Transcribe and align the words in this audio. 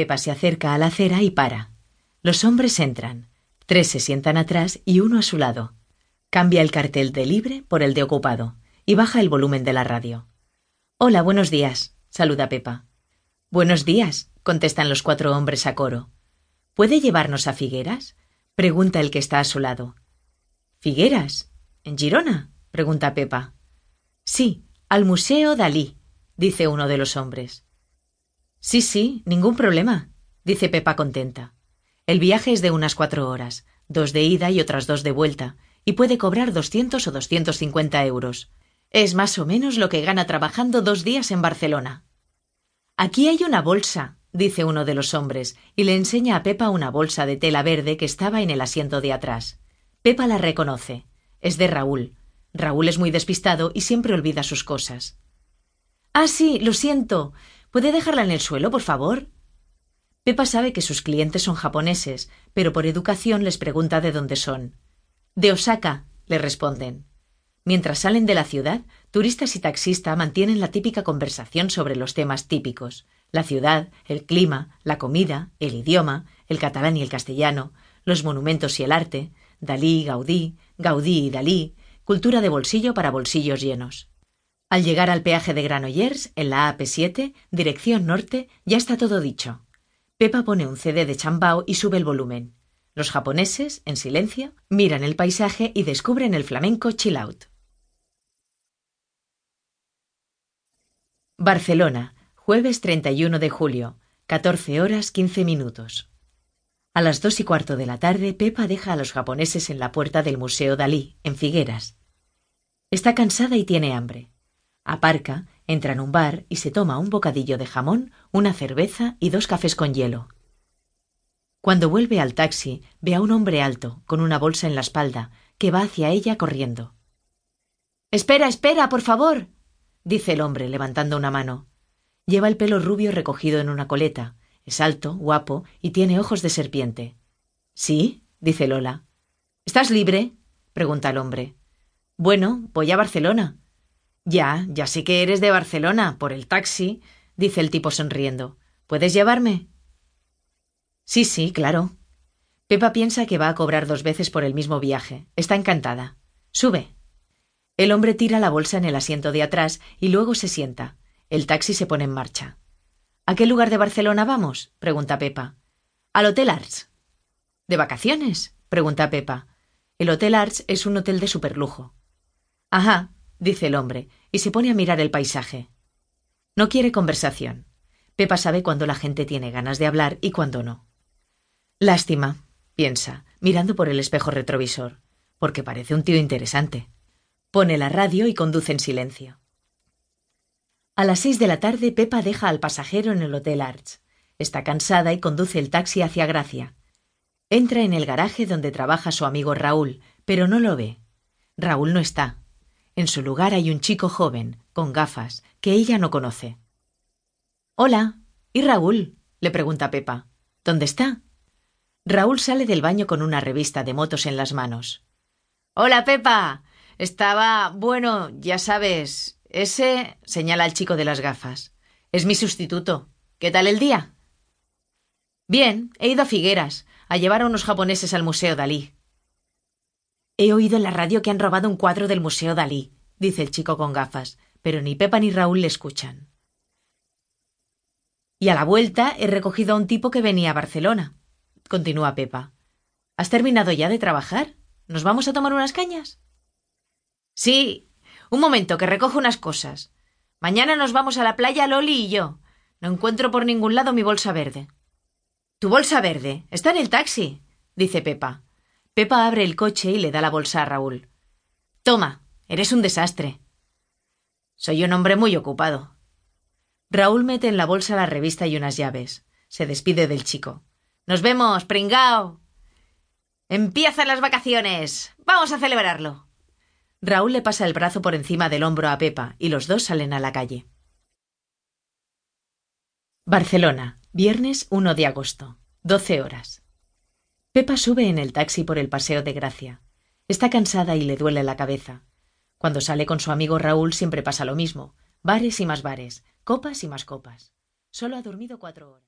Pepa 0.00 0.16
se 0.16 0.30
acerca 0.30 0.72
a 0.72 0.78
la 0.78 0.86
acera 0.86 1.20
y 1.20 1.28
para. 1.28 1.72
Los 2.22 2.42
hombres 2.44 2.80
entran. 2.80 3.28
Tres 3.66 3.86
se 3.88 4.00
sientan 4.00 4.38
atrás 4.38 4.80
y 4.86 5.00
uno 5.00 5.18
a 5.18 5.22
su 5.22 5.36
lado. 5.36 5.74
Cambia 6.30 6.62
el 6.62 6.70
cartel 6.70 7.12
de 7.12 7.26
libre 7.26 7.62
por 7.68 7.82
el 7.82 7.92
de 7.92 8.02
ocupado 8.02 8.56
y 8.86 8.94
baja 8.94 9.20
el 9.20 9.28
volumen 9.28 9.62
de 9.62 9.74
la 9.74 9.84
radio. 9.84 10.26
Hola, 10.96 11.20
buenos 11.20 11.50
días, 11.50 11.96
saluda 12.08 12.48
Pepa. 12.48 12.86
Buenos 13.50 13.84
días, 13.84 14.30
contestan 14.42 14.88
los 14.88 15.02
cuatro 15.02 15.36
hombres 15.36 15.66
a 15.66 15.74
coro. 15.74 16.08
¿Puede 16.72 17.02
llevarnos 17.02 17.46
a 17.46 17.52
Figueras? 17.52 18.16
pregunta 18.54 19.00
el 19.00 19.10
que 19.10 19.18
está 19.18 19.38
a 19.38 19.44
su 19.44 19.58
lado. 19.58 19.96
¿Figueras? 20.78 21.52
¿En 21.84 21.98
Girona? 21.98 22.48
pregunta 22.70 23.12
Pepa. 23.12 23.52
Sí, 24.24 24.64
al 24.88 25.04
Museo 25.04 25.56
Dalí, 25.56 25.98
dice 26.38 26.68
uno 26.68 26.88
de 26.88 26.96
los 26.96 27.18
hombres. 27.18 27.66
Sí, 28.60 28.82
sí, 28.82 29.22
ningún 29.24 29.56
problema, 29.56 30.10
dice 30.44 30.68
Pepa 30.68 30.94
contenta. 30.94 31.54
El 32.06 32.20
viaje 32.20 32.52
es 32.52 32.60
de 32.60 32.70
unas 32.70 32.94
cuatro 32.94 33.28
horas, 33.28 33.64
dos 33.88 34.12
de 34.12 34.22
ida 34.22 34.50
y 34.50 34.60
otras 34.60 34.86
dos 34.86 35.02
de 35.02 35.12
vuelta, 35.12 35.56
y 35.84 35.92
puede 35.92 36.18
cobrar 36.18 36.52
doscientos 36.52 37.06
o 37.06 37.12
doscientos 37.12 37.56
cincuenta 37.56 38.04
euros. 38.04 38.50
Es 38.90 39.14
más 39.14 39.38
o 39.38 39.46
menos 39.46 39.78
lo 39.78 39.88
que 39.88 40.02
gana 40.02 40.26
trabajando 40.26 40.82
dos 40.82 41.04
días 41.04 41.30
en 41.30 41.40
Barcelona. 41.40 42.04
Aquí 42.96 43.28
hay 43.28 43.38
una 43.46 43.62
bolsa, 43.62 44.18
dice 44.32 44.64
uno 44.64 44.84
de 44.84 44.94
los 44.94 45.14
hombres, 45.14 45.56
y 45.74 45.84
le 45.84 45.96
enseña 45.96 46.36
a 46.36 46.42
Pepa 46.42 46.68
una 46.68 46.90
bolsa 46.90 47.24
de 47.24 47.36
tela 47.36 47.62
verde 47.62 47.96
que 47.96 48.04
estaba 48.04 48.42
en 48.42 48.50
el 48.50 48.60
asiento 48.60 49.00
de 49.00 49.12
atrás. 49.12 49.60
Pepa 50.02 50.26
la 50.26 50.38
reconoce. 50.38 51.06
Es 51.40 51.56
de 51.56 51.66
Raúl. 51.66 52.16
Raúl 52.52 52.88
es 52.88 52.98
muy 52.98 53.10
despistado 53.10 53.70
y 53.74 53.82
siempre 53.82 54.12
olvida 54.12 54.42
sus 54.42 54.64
cosas. 54.64 55.18
Ah, 56.12 56.26
sí, 56.26 56.58
lo 56.58 56.74
siento. 56.74 57.32
¿Puede 57.70 57.92
dejarla 57.92 58.24
en 58.24 58.30
el 58.30 58.40
suelo, 58.40 58.70
por 58.70 58.82
favor? 58.82 59.28
Pepa 60.24 60.46
sabe 60.46 60.72
que 60.72 60.82
sus 60.82 61.02
clientes 61.02 61.42
son 61.42 61.54
japoneses, 61.54 62.30
pero 62.52 62.72
por 62.72 62.86
educación 62.86 63.44
les 63.44 63.58
pregunta 63.58 64.00
de 64.00 64.12
dónde 64.12 64.36
son. 64.36 64.76
De 65.34 65.52
Osaka, 65.52 66.04
le 66.26 66.38
responden. 66.38 67.06
Mientras 67.64 68.00
salen 68.00 68.26
de 68.26 68.34
la 68.34 68.44
ciudad, 68.44 68.82
turistas 69.10 69.54
y 69.56 69.60
taxista 69.60 70.14
mantienen 70.16 70.60
la 70.60 70.70
típica 70.70 71.04
conversación 71.04 71.70
sobre 71.70 71.96
los 71.96 72.14
temas 72.14 72.48
típicos 72.48 73.06
la 73.32 73.42
ciudad, 73.42 73.88
el 74.06 74.24
clima, 74.24 74.78
la 74.82 74.98
comida, 74.98 75.50
el 75.60 75.74
idioma, 75.74 76.26
el 76.48 76.58
catalán 76.58 76.96
y 76.96 77.02
el 77.02 77.08
castellano, 77.08 77.72
los 78.04 78.24
monumentos 78.24 78.80
y 78.80 78.84
el 78.84 78.92
arte, 78.92 79.30
Dalí, 79.60 80.04
Gaudí, 80.04 80.56
Gaudí 80.78 81.26
y 81.26 81.30
Dalí, 81.30 81.74
cultura 82.04 82.40
de 82.40 82.48
bolsillo 82.48 82.94
para 82.94 83.10
bolsillos 83.10 83.60
llenos. 83.60 84.08
Al 84.70 84.84
llegar 84.84 85.10
al 85.10 85.22
peaje 85.22 85.52
de 85.52 85.62
Granollers, 85.64 86.32
en 86.36 86.48
la 86.48 86.78
AP7, 86.78 87.34
dirección 87.50 88.06
norte, 88.06 88.48
ya 88.64 88.76
está 88.76 88.96
todo 88.96 89.20
dicho. 89.20 89.66
Pepa 90.16 90.44
pone 90.44 90.68
un 90.68 90.76
CD 90.76 91.06
de 91.06 91.16
Chambao 91.16 91.64
y 91.66 91.74
sube 91.74 91.96
el 91.96 92.04
volumen. 92.04 92.54
Los 92.94 93.10
japoneses, 93.10 93.82
en 93.84 93.96
silencio, 93.96 94.54
miran 94.68 95.02
el 95.02 95.16
paisaje 95.16 95.72
y 95.74 95.82
descubren 95.82 96.34
el 96.34 96.44
flamenco 96.44 96.92
chill 96.92 97.16
out. 97.16 97.46
Barcelona, 101.36 102.14
jueves 102.36 102.80
31 102.80 103.40
de 103.40 103.50
julio, 103.50 103.98
14 104.26 104.80
horas 104.80 105.10
15 105.10 105.44
minutos. 105.44 106.12
A 106.94 107.02
las 107.02 107.20
dos 107.20 107.40
y 107.40 107.44
cuarto 107.44 107.76
de 107.76 107.86
la 107.86 107.98
tarde, 107.98 108.34
Pepa 108.34 108.68
deja 108.68 108.92
a 108.92 108.96
los 108.96 109.12
japoneses 109.12 109.68
en 109.68 109.80
la 109.80 109.90
puerta 109.90 110.22
del 110.22 110.38
Museo 110.38 110.76
Dalí, 110.76 111.16
en 111.24 111.34
Figueras. 111.34 111.96
Está 112.92 113.16
cansada 113.16 113.56
y 113.56 113.64
tiene 113.64 113.94
hambre. 113.94 114.29
Aparca, 114.84 115.46
entra 115.66 115.92
en 115.92 116.00
un 116.00 116.12
bar 116.12 116.44
y 116.48 116.56
se 116.56 116.70
toma 116.70 116.98
un 116.98 117.10
bocadillo 117.10 117.58
de 117.58 117.66
jamón, 117.66 118.12
una 118.32 118.52
cerveza 118.52 119.16
y 119.20 119.30
dos 119.30 119.46
cafés 119.46 119.76
con 119.76 119.94
hielo. 119.94 120.28
Cuando 121.60 121.90
vuelve 121.90 122.20
al 122.20 122.34
taxi, 122.34 122.82
ve 123.00 123.14
a 123.14 123.20
un 123.20 123.30
hombre 123.30 123.62
alto, 123.62 124.02
con 124.06 124.20
una 124.20 124.38
bolsa 124.38 124.66
en 124.66 124.74
la 124.74 124.80
espalda, 124.80 125.30
que 125.58 125.70
va 125.70 125.82
hacia 125.82 126.08
ella 126.08 126.36
corriendo. 126.38 126.94
Espera, 128.10 128.48
espera, 128.48 128.88
por 128.88 129.02
favor. 129.02 129.46
dice 130.02 130.32
el 130.32 130.40
hombre, 130.40 130.68
levantando 130.68 131.16
una 131.16 131.30
mano. 131.30 131.66
Lleva 132.26 132.48
el 132.48 132.56
pelo 132.56 132.78
rubio 132.78 133.12
recogido 133.12 133.60
en 133.60 133.68
una 133.68 133.86
coleta, 133.86 134.36
es 134.64 134.80
alto, 134.80 135.14
guapo 135.14 135.64
y 135.80 135.90
tiene 135.90 136.18
ojos 136.18 136.42
de 136.42 136.50
serpiente. 136.50 137.16
¿Sí? 137.74 138.24
dice 138.40 138.66
Lola. 138.66 139.04
¿Estás 139.64 139.90
libre? 139.90 140.32
pregunta 140.72 141.10
el 141.10 141.18
hombre. 141.18 141.56
Bueno, 142.16 142.68
voy 142.72 142.90
a 142.90 142.96
Barcelona. 142.96 143.59
Ya, 144.30 144.64
ya 144.68 144.86
sé 144.86 145.02
que 145.02 145.24
eres 145.24 145.40
de 145.40 145.50
Barcelona, 145.50 146.16
por 146.16 146.32
el 146.32 146.46
taxi, 146.46 147.02
dice 147.36 147.60
el 147.60 147.70
tipo 147.70 147.90
sonriendo. 147.90 148.58
¿Puedes 148.86 149.12
llevarme? 149.12 149.66
Sí, 151.04 151.24
sí, 151.24 151.50
claro. 151.50 151.96
Pepa 152.68 152.92
piensa 152.92 153.26
que 153.26 153.38
va 153.38 153.48
a 153.48 153.56
cobrar 153.56 153.88
dos 153.88 154.04
veces 154.04 154.30
por 154.30 154.44
el 154.44 154.54
mismo 154.54 154.78
viaje. 154.78 155.26
Está 155.34 155.56
encantada. 155.56 156.16
Sube. 156.52 156.94
El 157.76 157.90
hombre 157.90 158.14
tira 158.14 158.38
la 158.38 158.50
bolsa 158.50 158.78
en 158.78 158.84
el 158.84 158.94
asiento 158.94 159.32
de 159.32 159.42
atrás 159.42 159.80
y 159.98 160.10
luego 160.10 160.36
se 160.36 160.46
sienta. 160.46 160.96
El 161.28 161.46
taxi 161.46 161.74
se 161.74 161.86
pone 161.86 162.04
en 162.04 162.12
marcha. 162.12 162.56
¿A 163.26 163.34
qué 163.34 163.46
lugar 163.46 163.68
de 163.68 163.78
Barcelona 163.78 164.24
vamos? 164.24 164.72
pregunta 164.78 165.18
Pepa. 165.18 165.56
Al 166.12 166.26
Hotel 166.26 166.50
Arts. 166.50 166.88
¿De 167.66 167.76
vacaciones? 167.76 168.54
pregunta 168.68 169.10
Pepa. 169.10 169.48
El 169.98 170.08
Hotel 170.08 170.36
Arts 170.36 170.64
es 170.68 170.86
un 170.86 170.96
hotel 170.98 171.18
de 171.18 171.26
superlujo. 171.26 171.94
Ajá, 172.70 173.10
dice 173.40 173.66
el 173.66 173.74
hombre, 173.74 174.08
y 174.30 174.38
se 174.38 174.52
pone 174.52 174.70
a 174.70 174.74
mirar 174.74 175.00
el 175.00 175.10
paisaje. 175.10 175.68
No 176.54 176.68
quiere 176.68 176.92
conversación. 176.92 177.66
Pepa 178.14 178.36
sabe 178.36 178.62
cuándo 178.62 178.86
la 178.86 178.94
gente 178.94 179.24
tiene 179.24 179.50
ganas 179.50 179.78
de 179.78 179.86
hablar 179.86 180.18
y 180.20 180.30
cuándo 180.30 180.62
no. 180.62 180.86
Lástima, 181.78 182.44
piensa, 182.76 183.24
mirando 183.40 183.74
por 183.74 183.88
el 183.88 183.98
espejo 183.98 184.30
retrovisor, 184.30 185.00
porque 185.38 185.62
parece 185.62 185.94
un 185.94 186.02
tío 186.02 186.16
interesante. 186.16 186.88
Pone 187.50 187.78
la 187.78 187.88
radio 187.88 188.26
y 188.26 188.34
conduce 188.34 188.72
en 188.72 188.80
silencio. 188.80 189.40
A 190.96 191.04
las 191.04 191.20
seis 191.20 191.38
de 191.38 191.46
la 191.46 191.60
tarde, 191.60 191.92
Pepa 191.92 192.20
deja 192.20 192.48
al 192.48 192.60
pasajero 192.60 193.12
en 193.12 193.22
el 193.22 193.34
Hotel 193.34 193.62
Arts. 193.62 194.02
Está 194.38 194.64
cansada 194.64 195.14
y 195.14 195.20
conduce 195.20 195.58
el 195.58 195.70
taxi 195.70 196.02
hacia 196.02 196.26
Gracia. 196.26 196.74
Entra 197.48 197.80
en 197.80 197.94
el 197.94 198.04
garaje 198.04 198.44
donde 198.44 198.70
trabaja 198.70 199.10
su 199.10 199.24
amigo 199.24 199.54
Raúl, 199.54 200.00
pero 200.26 200.46
no 200.46 200.60
lo 200.60 200.76
ve. 200.76 201.00
Raúl 201.56 201.94
no 201.94 202.00
está. 202.00 202.39
En 202.96 203.06
su 203.06 203.22
lugar 203.22 203.54
hay 203.54 203.70
un 203.70 203.80
chico 203.80 204.08
joven, 204.08 204.56
con 204.72 204.92
gafas, 204.92 205.42
que 205.60 205.72
ella 205.72 205.98
no 205.98 206.10
conoce. 206.10 206.58
Hola. 207.76 208.16
¿Y 208.52 208.62
Raúl? 208.62 209.16
le 209.40 209.50
pregunta 209.50 209.90
Pepa. 209.90 210.26
¿Dónde 210.64 210.84
está? 210.84 211.22
Raúl 212.04 212.40
sale 212.40 212.66
del 212.66 212.82
baño 212.82 213.06
con 213.06 213.22
una 213.22 213.40
revista 213.40 213.84
de 213.84 213.94
motos 213.94 214.26
en 214.26 214.36
las 214.36 214.52
manos. 214.52 215.04
Hola, 215.74 216.04
Pepa. 216.04 216.62
Estaba. 216.98 217.70
bueno, 217.70 218.30
ya 218.40 218.58
sabes. 218.58 219.40
Ese. 219.48 220.18
señala 220.24 220.64
al 220.64 220.74
chico 220.74 220.96
de 220.96 221.04
las 221.04 221.20
gafas. 221.20 221.72
Es 222.12 222.26
mi 222.26 222.34
sustituto. 222.34 223.08
¿Qué 223.38 223.50
tal 223.50 223.66
el 223.66 223.78
día? 223.78 224.14
Bien, 225.48 225.90
he 225.98 226.08
ido 226.08 226.22
a 226.22 226.26
Figueras, 226.26 226.86
a 227.08 227.16
llevar 227.16 227.42
a 227.42 227.46
unos 227.46 227.64
japoneses 227.64 228.12
al 228.14 228.22
Museo 228.22 228.56
Dalí. 228.56 228.92
He 230.42 230.54
oído 230.54 230.78
en 230.78 230.84
la 230.84 230.90
radio 230.90 231.20
que 231.20 231.30
han 231.30 231.38
robado 231.38 231.68
un 231.68 231.76
cuadro 231.76 232.08
del 232.08 232.22
Museo 232.22 232.54
Dalí, 232.54 232.94
dice 233.18 233.42
el 233.42 233.50
chico 233.50 233.76
con 233.76 233.92
gafas, 233.92 234.38
pero 234.62 234.80
ni 234.80 234.94
Pepa 234.94 235.20
ni 235.20 235.30
Raúl 235.30 235.60
le 235.60 235.66
escuchan. 235.66 236.30
Y 238.38 238.48
a 238.48 238.54
la 238.54 238.64
vuelta 238.64 239.14
he 239.18 239.26
recogido 239.26 239.74
a 239.74 239.76
un 239.76 239.86
tipo 239.86 240.10
que 240.10 240.22
venía 240.22 240.48
a 240.48 240.54
Barcelona, 240.54 241.14
continúa 241.68 242.14
Pepa. 242.14 242.54
¿Has 243.18 243.28
terminado 243.28 243.70
ya 243.70 243.90
de 243.90 243.98
trabajar? 243.98 244.56
¿Nos 244.86 245.04
vamos 245.04 245.28
a 245.28 245.34
tomar 245.34 245.52
unas 245.52 245.74
cañas? 245.74 246.22
Sí, 247.34 247.90
un 248.30 248.40
momento, 248.40 248.78
que 248.78 248.86
recojo 248.86 249.18
unas 249.18 249.36
cosas. 249.36 249.92
Mañana 250.40 250.74
nos 250.74 250.94
vamos 250.94 251.18
a 251.18 251.22
la 251.22 251.36
playa 251.36 251.66
Loli 251.66 252.06
y 252.06 252.08
yo. 252.08 252.38
No 252.80 252.90
encuentro 252.90 253.30
por 253.30 253.44
ningún 253.44 253.74
lado 253.74 253.92
mi 253.92 254.02
bolsa 254.02 254.32
verde. 254.32 254.68
Tu 255.58 255.68
bolsa 255.68 256.00
verde. 256.00 256.46
Está 256.50 256.70
en 256.70 256.78
el 256.78 256.88
taxi, 256.88 257.42
dice 257.76 258.00
Pepa. 258.00 258.42
Pepa 258.94 259.26
abre 259.26 259.44
el 259.44 259.56
coche 259.56 259.90
y 259.92 259.98
le 259.98 260.10
da 260.10 260.20
la 260.20 260.30
bolsa 260.30 260.62
a 260.62 260.64
Raúl. 260.64 261.08
Toma, 261.82 262.22
eres 262.48 262.72
un 262.72 262.82
desastre. 262.82 263.40
Soy 264.56 264.84
un 264.84 264.92
hombre 264.92 265.16
muy 265.16 265.36
ocupado. 265.36 265.96
Raúl 266.90 267.24
mete 267.24 267.48
en 267.48 267.56
la 267.56 267.66
bolsa 267.66 267.94
la 267.94 268.06
revista 268.06 268.46
y 268.46 268.56
unas 268.56 268.76
llaves. 268.76 269.24
Se 269.48 269.66
despide 269.66 270.08
del 270.08 270.24
chico. 270.24 270.64
Nos 271.06 271.22
vemos, 271.22 271.64
pringao. 271.64 272.40
Empiezan 273.48 274.08
las 274.08 274.20
vacaciones. 274.20 275.14
Vamos 275.24 275.52
a 275.52 275.58
celebrarlo. 275.58 276.28
Raúl 277.00 277.32
le 277.32 277.42
pasa 277.42 277.66
el 277.66 277.72
brazo 277.72 278.02
por 278.02 278.14
encima 278.14 278.48
del 278.48 278.64
hombro 278.64 278.88
a 278.88 278.98
Pepa 278.98 279.36
y 279.38 279.48
los 279.48 279.66
dos 279.66 279.84
salen 279.84 280.12
a 280.12 280.20
la 280.20 280.32
calle. 280.32 280.66
Barcelona, 283.24 284.00
viernes 284.12 284.66
1 284.70 284.94
de 284.94 285.06
agosto, 285.06 285.58
12 285.82 286.22
horas. 286.22 286.62
Pepa 287.52 287.76
sube 287.76 288.08
en 288.08 288.20
el 288.20 288.32
taxi 288.32 288.62
por 288.62 288.78
el 288.78 288.88
Paseo 288.88 289.24
de 289.24 289.32
Gracia. 289.32 289.82
Está 290.28 290.50
cansada 290.50 290.94
y 290.94 291.02
le 291.02 291.16
duele 291.16 291.42
la 291.42 291.56
cabeza. 291.56 292.04
Cuando 292.58 292.80
sale 292.80 293.06
con 293.06 293.18
su 293.18 293.32
amigo 293.32 293.58
Raúl 293.58 293.92
siempre 293.92 294.22
pasa 294.22 294.44
lo 294.44 294.54
mismo. 294.54 294.94
Bares 295.24 295.58
y 295.58 295.66
más 295.66 295.82
bares, 295.82 296.24
copas 296.44 296.84
y 296.84 296.86
más 296.86 297.04
copas. 297.04 297.52
Solo 297.90 298.14
ha 298.14 298.22
dormido 298.22 298.60
cuatro 298.60 298.92
horas. 298.92 298.98